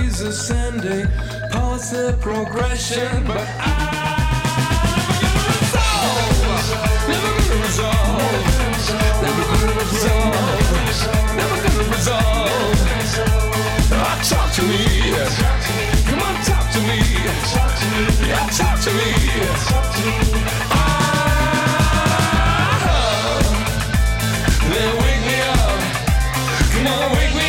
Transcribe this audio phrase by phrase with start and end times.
[0.00, 1.06] always ascending.
[1.50, 3.98] Past the progression, but I.
[7.08, 8.44] Never gonna resolve.
[9.22, 10.70] Never gonna resolve.
[11.36, 12.78] Never gonna resolve.
[14.28, 14.78] Talk to me.
[16.08, 16.98] Come on, talk to me.
[18.28, 19.08] Yeah, talk to me.
[20.70, 20.86] Ah,
[24.70, 25.80] then wake me up.
[26.72, 27.39] Come on, wake me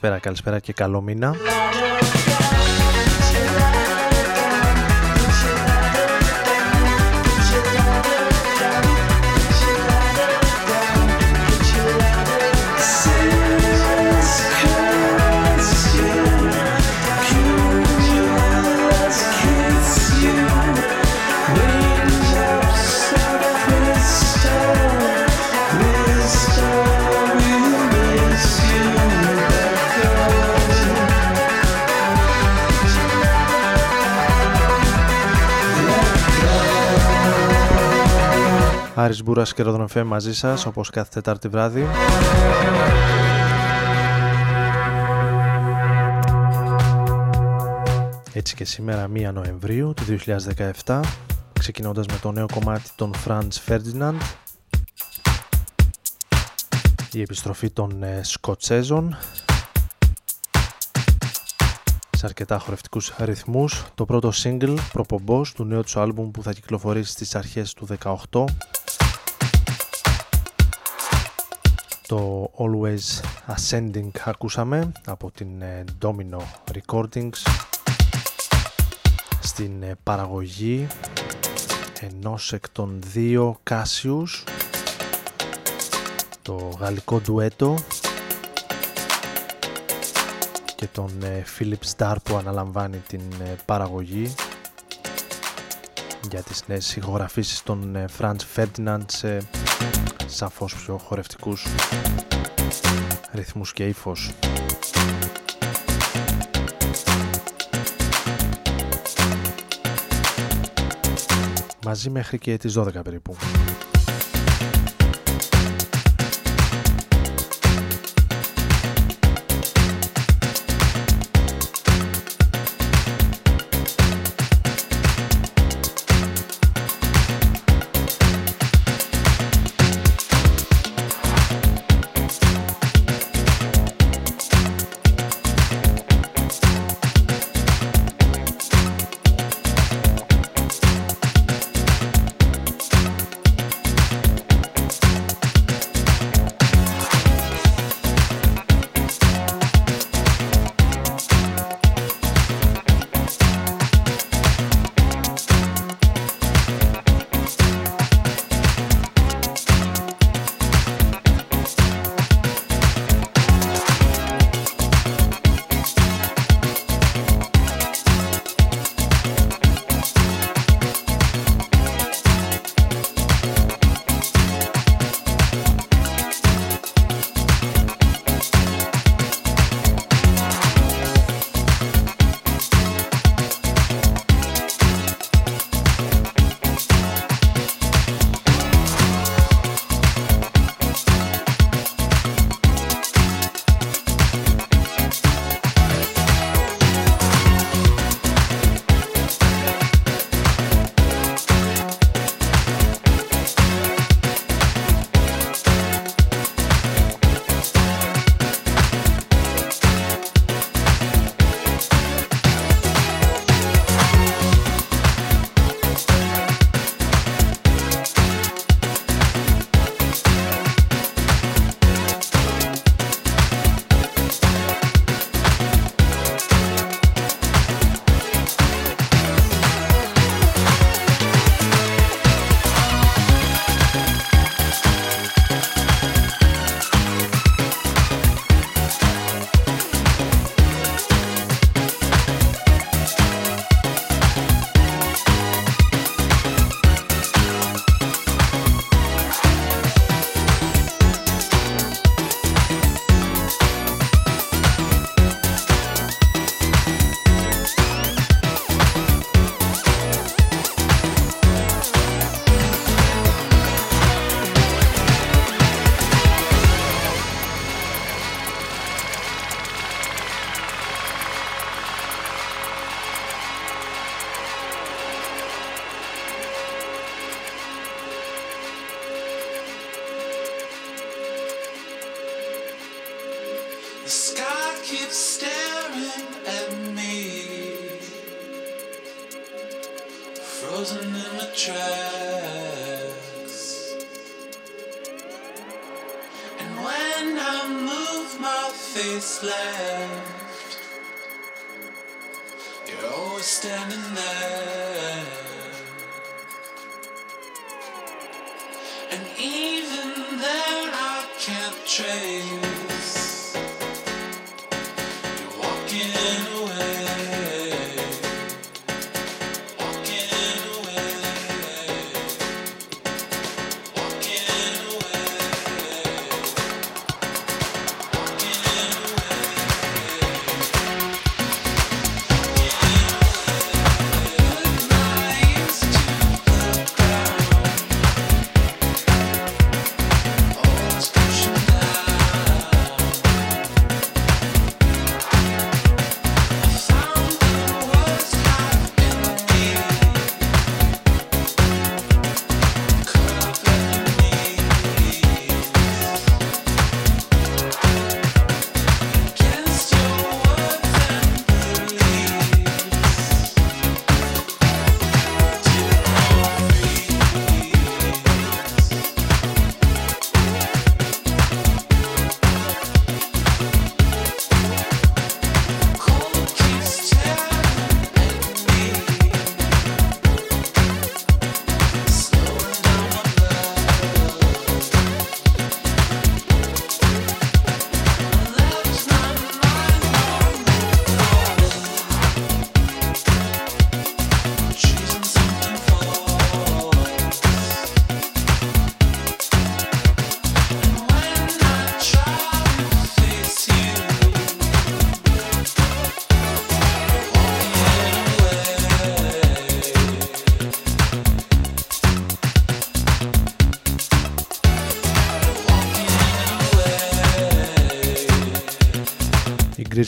[0.00, 1.34] Καλησπέρα, καλησπέρα και καλό μήνα.
[39.00, 41.86] Άρης Μπούρας και Ροδονοφέ μαζί σας όπως κάθε Τετάρτη βράδυ.
[48.32, 50.04] Έτσι και σήμερα 1 Νοεμβρίου του
[50.84, 51.00] 2017
[51.52, 54.20] ξεκινώντας με το νέο κομμάτι των Franz Ferdinand.
[57.12, 59.16] Η επιστροφή των ε, Σκοτσέζων.
[62.10, 63.84] Σε αρκετά χορευτικούς ρυθμούς.
[63.94, 67.88] Το πρώτο single προπομπός του νέου τους άλμπουμ που θα κυκλοφορήσει στις αρχές του
[68.30, 68.44] 18
[72.10, 73.22] το Always
[73.54, 76.40] Ascending ακούσαμε από την ε, Domino
[76.72, 77.50] Recordings
[79.40, 80.86] στην ε, παραγωγή
[82.00, 84.44] ενός εκ των δύο Cassius
[86.42, 87.74] το γαλλικό ντουέτο
[90.74, 94.34] και τον ε, Philip Starr που αναλαμβάνει την ε, παραγωγή
[96.30, 99.38] για τις νέες ηχογραφήσεις των ε, Franz Ferdinand σε
[100.26, 101.66] σαφώς πιο χορευτικούς
[103.32, 104.30] ρυθμούς και ύφος.
[111.84, 113.36] Μαζί μέχρι και τις 12 περίπου.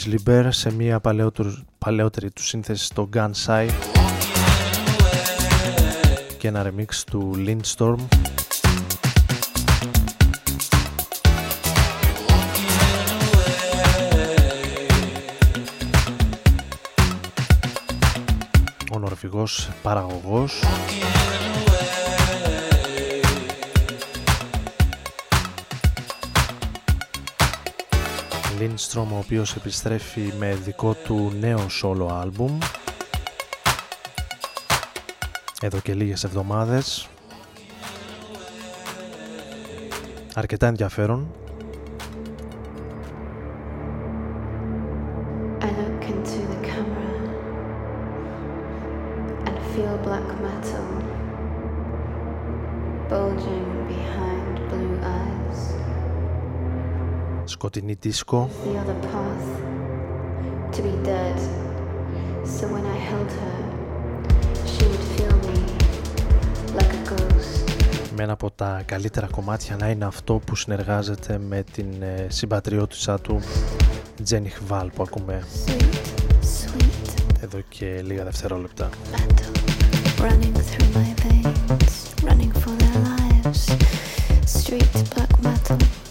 [0.03, 0.99] Grizzly Bear σε μια
[1.77, 3.69] παλαιότερη, του σύνθεση στο Gunside
[6.37, 7.95] και ένα remix του Lindstorm.
[18.91, 20.63] Ο νορβηγός παραγωγός
[28.63, 32.57] Lindstrom ο οποίος επιστρέφει με δικό του νέο solo album
[35.61, 37.07] εδώ και λίγες εβδομάδες.
[40.33, 41.35] Αρκετά ενδιαφέρον
[58.03, 58.49] δίσκο.
[68.15, 73.19] Με ένα από τα καλύτερα κομμάτια να είναι αυτό που συνεργάζεται με την ε, συμπατριώτησα
[73.19, 73.39] του
[74.23, 75.43] Τζένιχ Βάλ που ακούμε
[77.41, 78.89] εδώ και λίγα δευτερόλεπτα.
[80.19, 81.95] Running through my veins,
[82.27, 83.61] running for their lives.
[84.57, 86.02] Street black metal.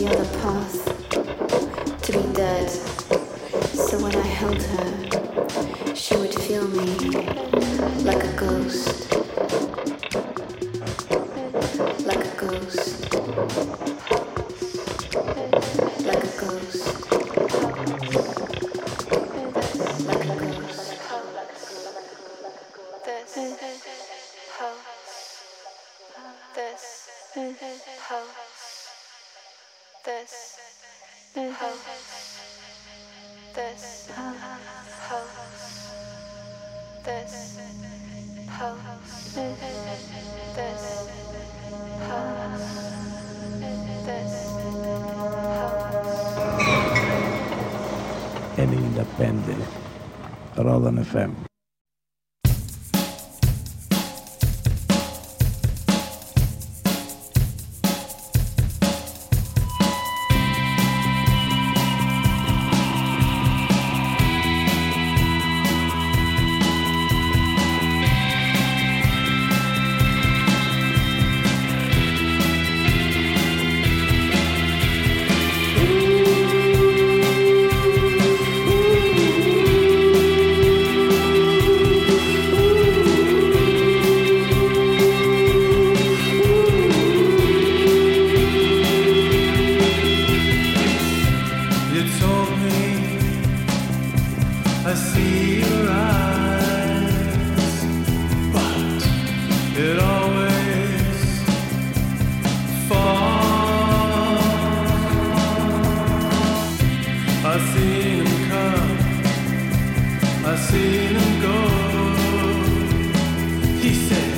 [0.00, 2.70] the other path, to be dead.
[2.70, 5.09] So when I held her,
[107.60, 108.98] I seen him come,
[110.46, 111.56] I seen him go.
[113.82, 114.29] He said.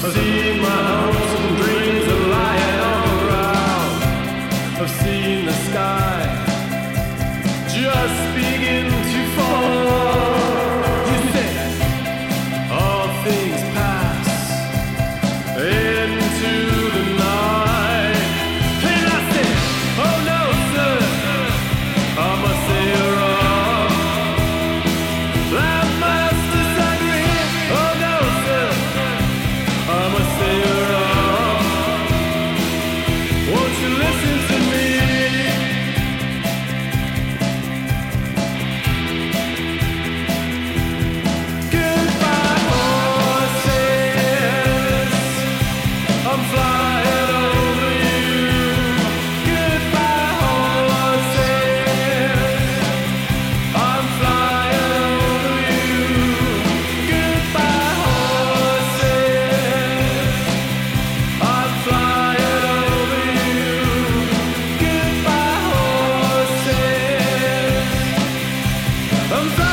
[0.00, 1.29] aproxima.
[69.32, 69.69] I'm sorry.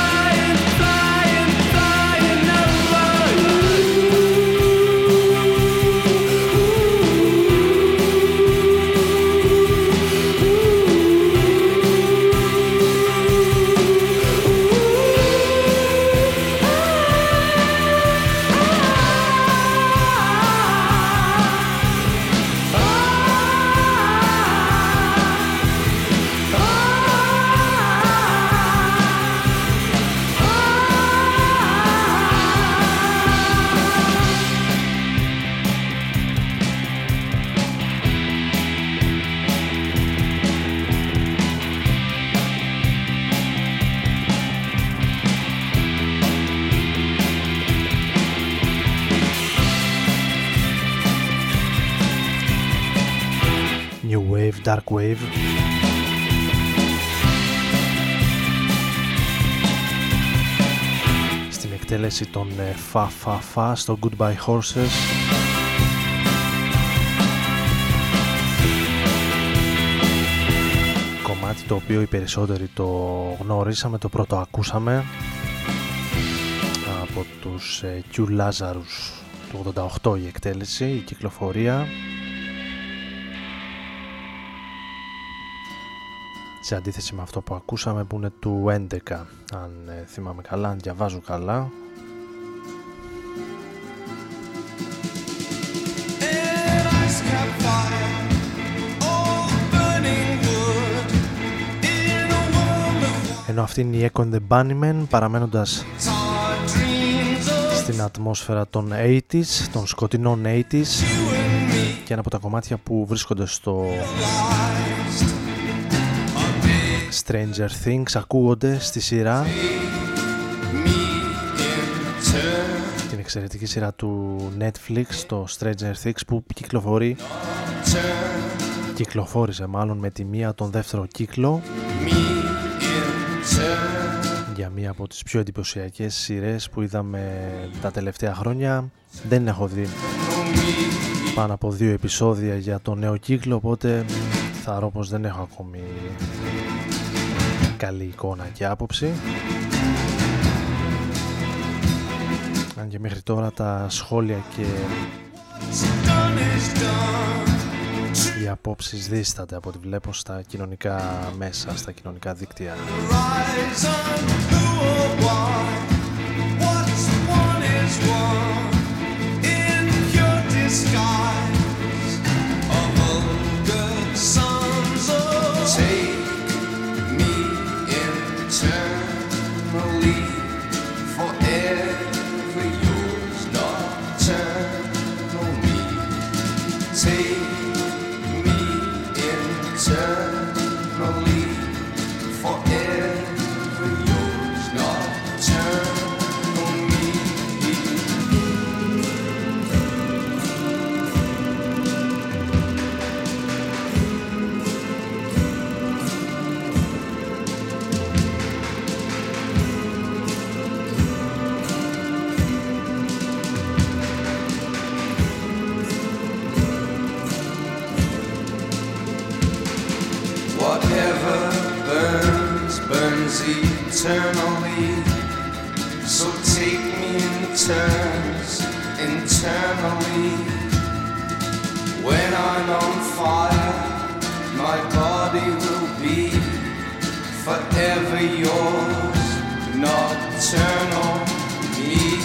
[54.78, 55.18] Wave, Dark Wave.
[61.50, 62.48] Στην εκτέλεση των
[62.94, 64.92] Fa Fa Fa στο Goodbye Horses.
[71.24, 72.86] Κομμάτι το οποίο οι περισσότεροι το
[73.42, 75.06] γνωρίσαμε, το πρώτο ακούσαμε
[77.02, 81.88] από τους Q Lazarus του 88 η εκτέλεση, η κυκλοφορία
[86.67, 88.97] σε αντίθεση με αυτό που ακούσαμε που είναι του 11
[89.53, 91.69] αν ε, θυμάμαι καλά, αν διαβάζω καλά.
[103.47, 105.86] Ενώ αυτή είναι η Echo and the Bunnymen παραμένοντας
[107.75, 110.86] στην ατμόσφαιρα των 80s, των σκοτεινών 80s
[112.06, 113.86] και ένα από τα κομμάτια που βρίσκονται στο
[117.24, 119.46] Stranger Things ακούγονται στη σειρά.
[123.10, 127.15] Την εξαιρετική σειρά του Netflix το Stranger Things που κυκλοφορεί.
[128.96, 131.62] Κυκλοφόρησε μάλλον με τη μία τον δεύτερο κύκλο.
[134.56, 137.22] Για μία από τις πιο εντυπωσιακές σειρές που είδαμε
[137.82, 138.89] τα τελευταία χρόνια
[139.30, 139.88] δεν έχω δει
[141.36, 144.06] πάνω από δύο επεισόδια για το νέο κύκλο οπότε
[144.63, 145.84] θα ρω πως δεν έχω ακόμη
[147.78, 149.13] καλή εικόνα και άποψη.
[152.80, 154.66] Αν και μέχρι τώρα τα σχόλια και
[158.44, 161.02] οι απόψεις δίστανται από ό,τι βλέπω στα κοινωνικά
[161.38, 162.74] μέσα, στα κοινωνικά δίκτυα.
[223.41, 225.04] eternally.
[226.06, 228.62] So take me in turns
[229.00, 230.32] internally.
[232.04, 233.73] When I'm on fire,
[234.56, 236.30] my body will be
[237.43, 239.23] forever yours,
[239.76, 241.38] nocturnal
[241.78, 242.16] me.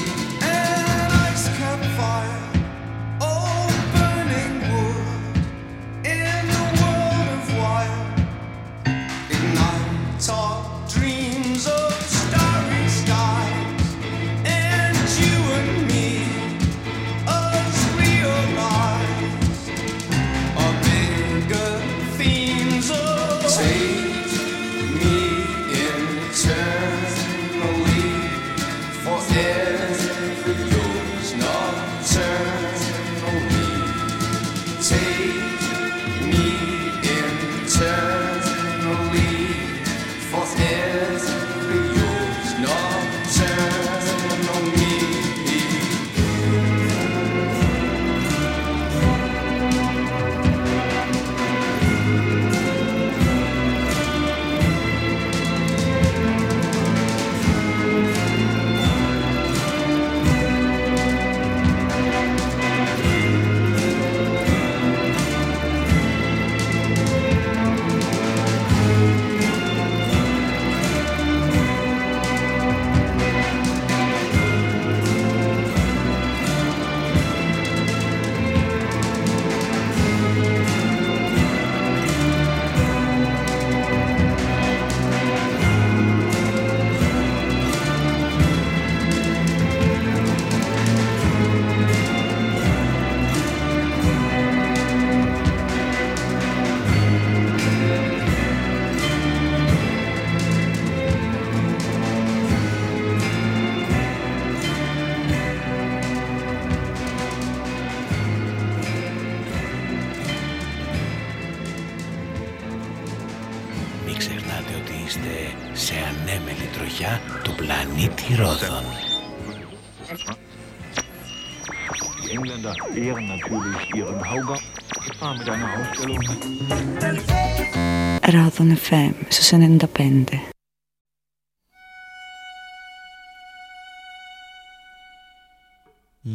[128.21, 130.55] Ράδον FM στους 95.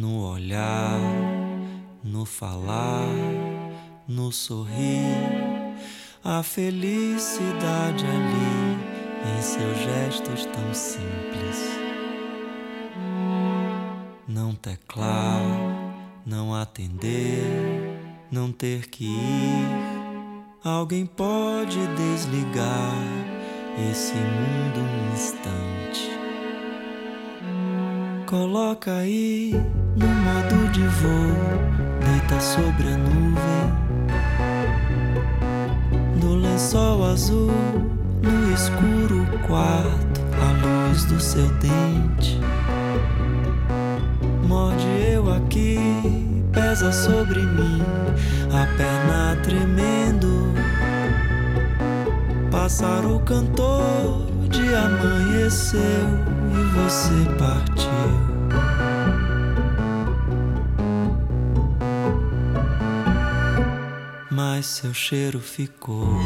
[0.01, 0.99] No olhar,
[2.03, 3.13] no falar,
[4.15, 5.75] no sorrir,
[6.23, 8.53] a felicidade ali
[9.31, 11.57] em seus gestos tão simples.
[14.27, 15.43] Não teclar,
[16.25, 17.43] não atender,
[18.30, 19.68] não ter que ir.
[20.62, 22.94] Alguém pode desligar
[23.90, 26.10] esse mundo um instante.
[28.26, 29.54] Coloca aí
[29.96, 31.32] no modo de voo,
[32.04, 33.88] deita sobre a nuvem
[36.20, 37.50] do lençol azul
[38.22, 42.38] no escuro quarto, a luz do seu dente.
[44.46, 45.77] Morde eu aqui,
[46.52, 47.82] pesa sobre mim,
[48.52, 50.54] a perna tremendo.
[52.50, 55.80] Pássaro cantor de amanheceu
[56.52, 57.88] e você partiu.
[64.30, 66.18] Mas seu cheiro ficou.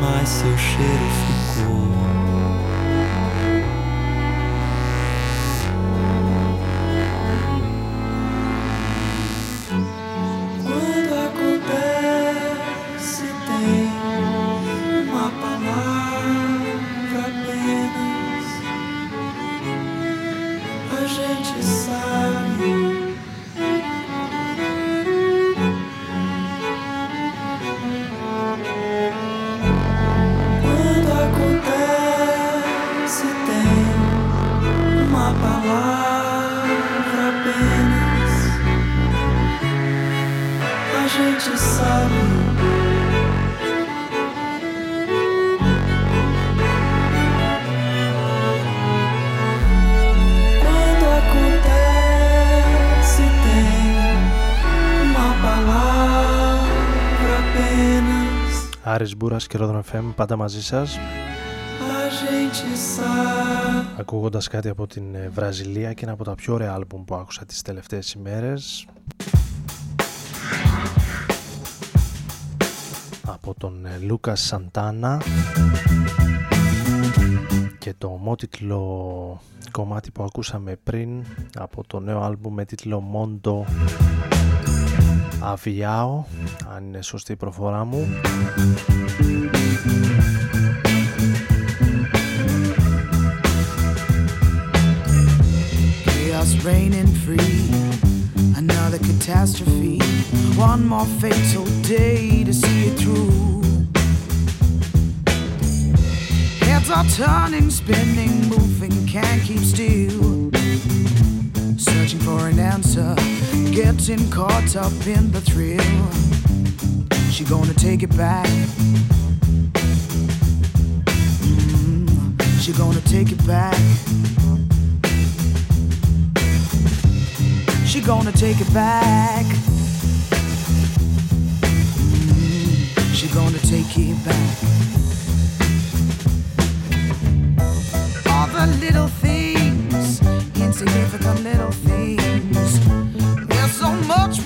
[0.00, 1.35] Mas seu cheiro ficou.
[59.06, 60.96] Άρης Μπούρας και Ρόδον FM πάντα μαζί σας.
[60.96, 60.98] A
[62.08, 64.00] gente sabe.
[64.00, 67.44] ακούγοντας κάτι από την ε, Βραζιλία και ένα από τα πιο ωραία άλμπουμ που άκουσα
[67.44, 68.86] τις τελευταίες ημέρες.
[73.26, 75.22] Από τον ε, Λούκας Σαντάνα.
[77.78, 79.40] Και το ομότιτλο
[79.70, 83.64] κομμάτι που ακούσαμε πριν από το νέο άλμπουμ με τίτλο Mondo
[85.43, 86.23] Aviao
[86.75, 88.07] αν είναι σωστή η προφορά μου
[96.05, 97.69] Chaos reigning free.
[98.55, 99.99] Another catastrophe.
[100.57, 103.61] One more fatal day to see it through.
[106.65, 110.34] Heads are turning, spinning, moving, can't keep still.
[112.26, 113.14] For an answer,
[113.70, 115.78] getting caught up in the thrill.
[117.30, 118.48] She gonna take it back.
[121.40, 123.78] Mm, she gonna take it back.
[127.86, 129.46] She gonna take it back.
[131.94, 134.56] Mm, She gonna take it back.
[138.32, 140.20] All the little things,
[140.60, 141.70] insignificant little
[144.16, 144.45] much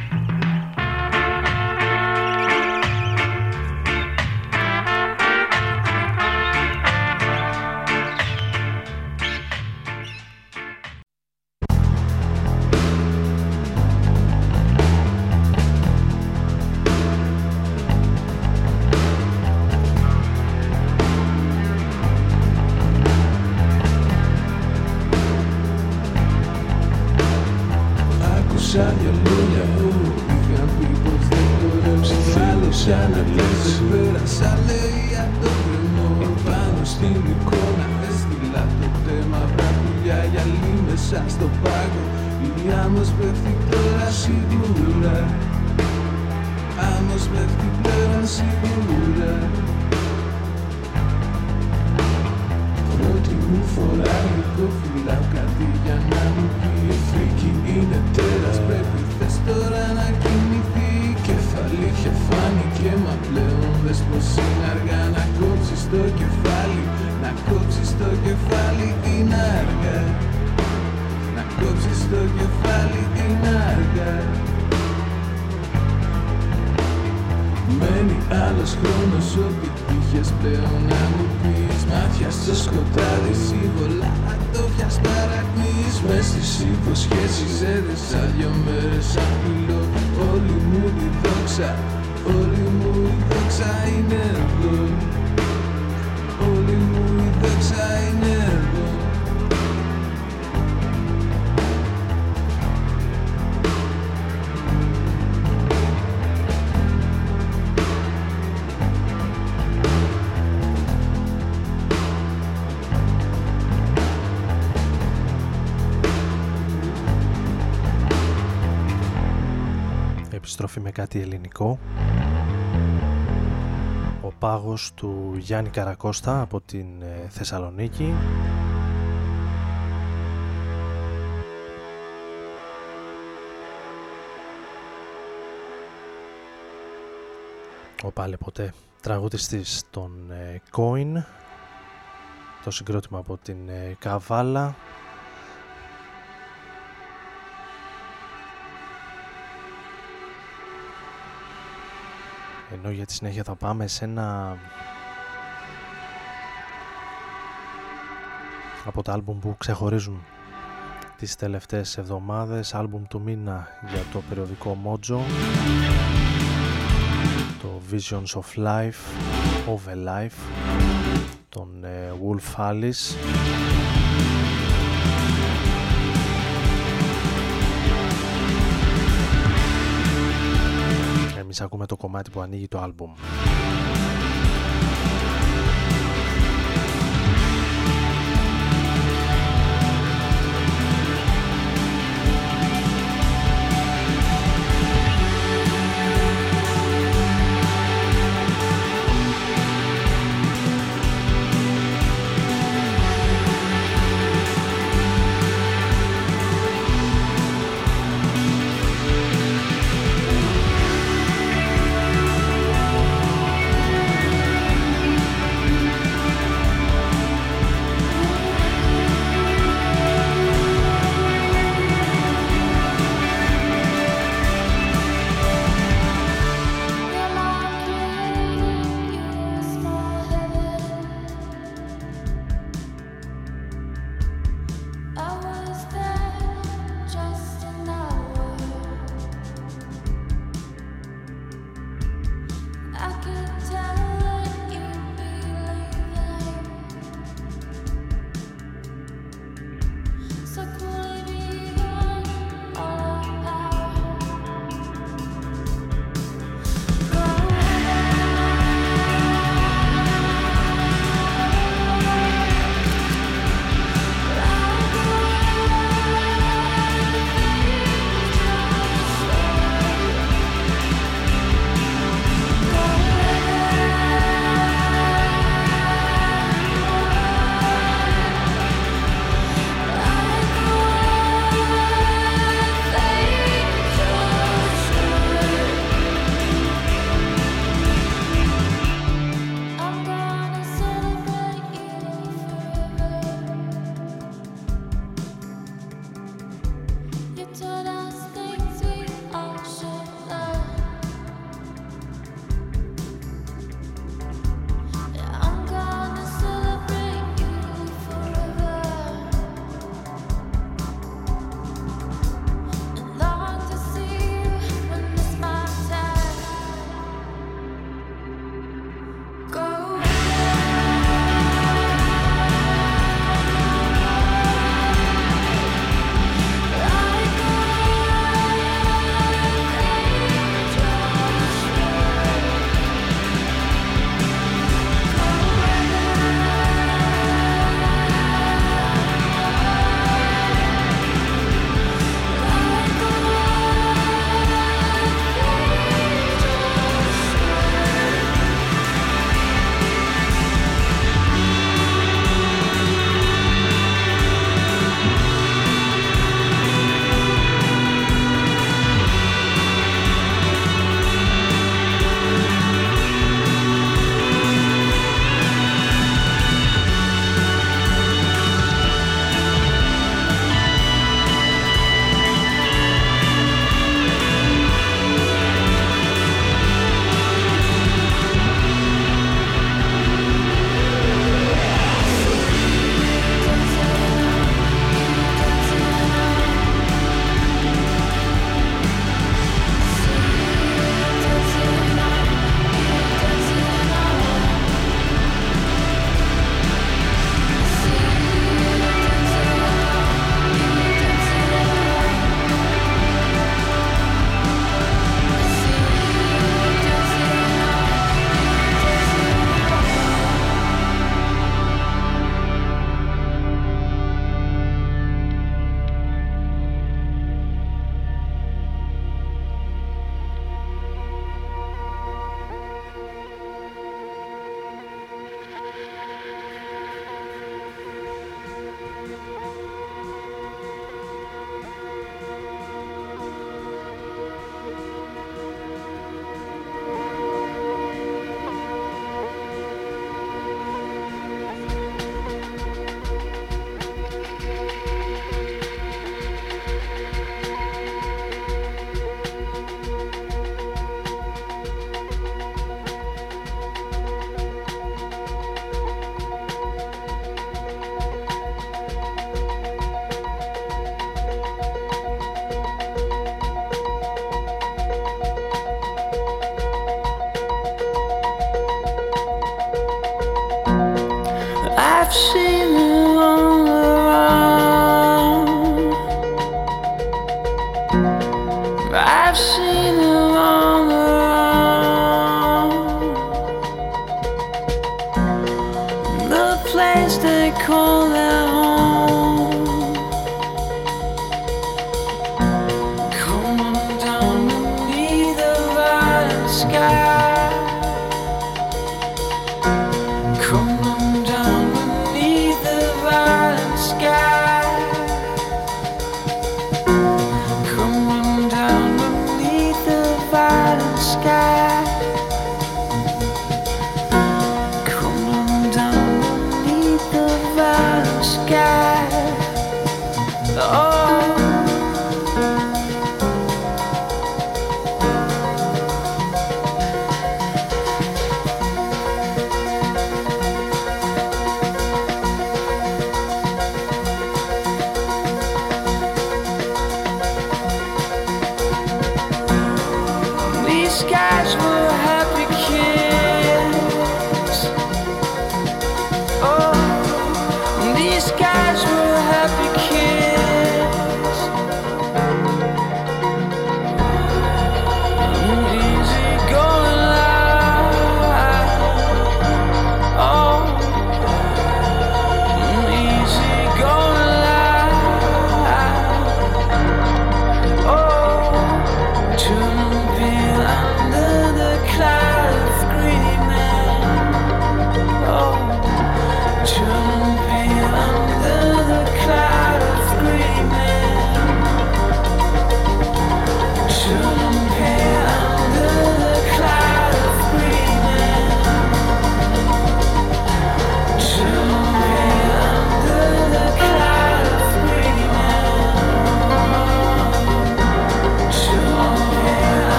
[120.71, 121.79] Επιστροφή με κάτι ελληνικό.
[124.21, 128.13] Ο πάγος του Γιάννη Καρακώστα από την ε, Θεσσαλονίκη.
[138.03, 141.23] Ο πάλι ποτέ τραγουδιστής των ε, Coin.
[142.63, 144.75] Το συγκρότημα από την ε, Καβάλα
[152.73, 154.57] ενώ για τη συνέχεια θα πάμε σε ένα
[158.85, 160.23] από τα άλμπουμ που ξεχωρίζουν
[161.17, 162.73] τις τελευταίες εβδομάδες.
[162.73, 165.19] Άλμπουμ του μήνα για το περιοδικό Mojo
[167.61, 169.01] το Visions of Life
[169.67, 170.37] of a Life
[171.49, 173.15] των ε, Wolf Alice
[181.51, 183.11] Εμείς ακούμε το κομμάτι που ανοίγει το άλμπουμ.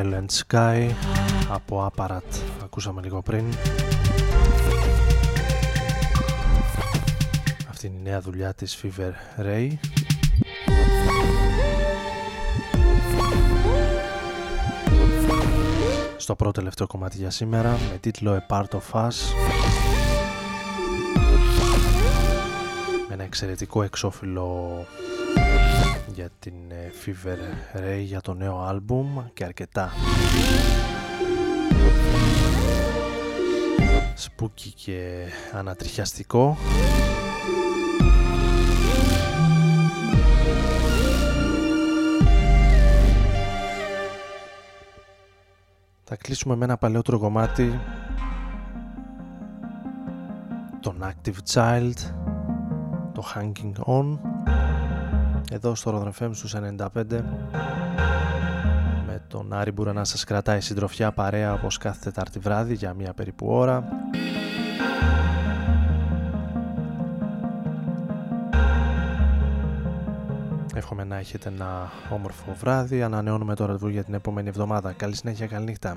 [0.00, 0.90] Violent Sky
[1.48, 2.40] από Apparat.
[2.64, 3.44] Ακούσαμε λίγο πριν.
[7.68, 9.68] Αυτή είναι η νέα δουλειά της Fever Ray.
[16.16, 19.14] Στο πρώτο τελευταίο κομμάτι για σήμερα με τίτλο A Part of Us.
[23.08, 24.86] Με ένα εξαιρετικό εξώφυλλο
[26.14, 27.38] για την ε, Fever
[27.78, 29.92] Ray για το νέο άλμπουμ και αρκετά.
[34.14, 36.56] Σπούκι και ανατριχιαστικό.
[46.04, 47.80] Θα κλείσουμε με ένα παλαιότερο κομμάτι.
[50.80, 51.92] Τον Active Child
[53.12, 54.18] το Hanging On
[55.50, 56.86] εδώ στο Rodon FM στους 95
[59.06, 63.12] με τον Άρη Μπούρα να σας κρατάει συντροφιά παρέα όπως κάθε Τετάρτη βράδυ για μία
[63.12, 63.88] περίπου ώρα
[70.74, 73.02] Εύχομαι να έχετε ένα όμορφο βράδυ.
[73.02, 74.92] Ανανεώνουμε το ραντεβού για την επόμενη εβδομάδα.
[74.92, 75.96] Καλή συνέχεια, καλή νύχτα.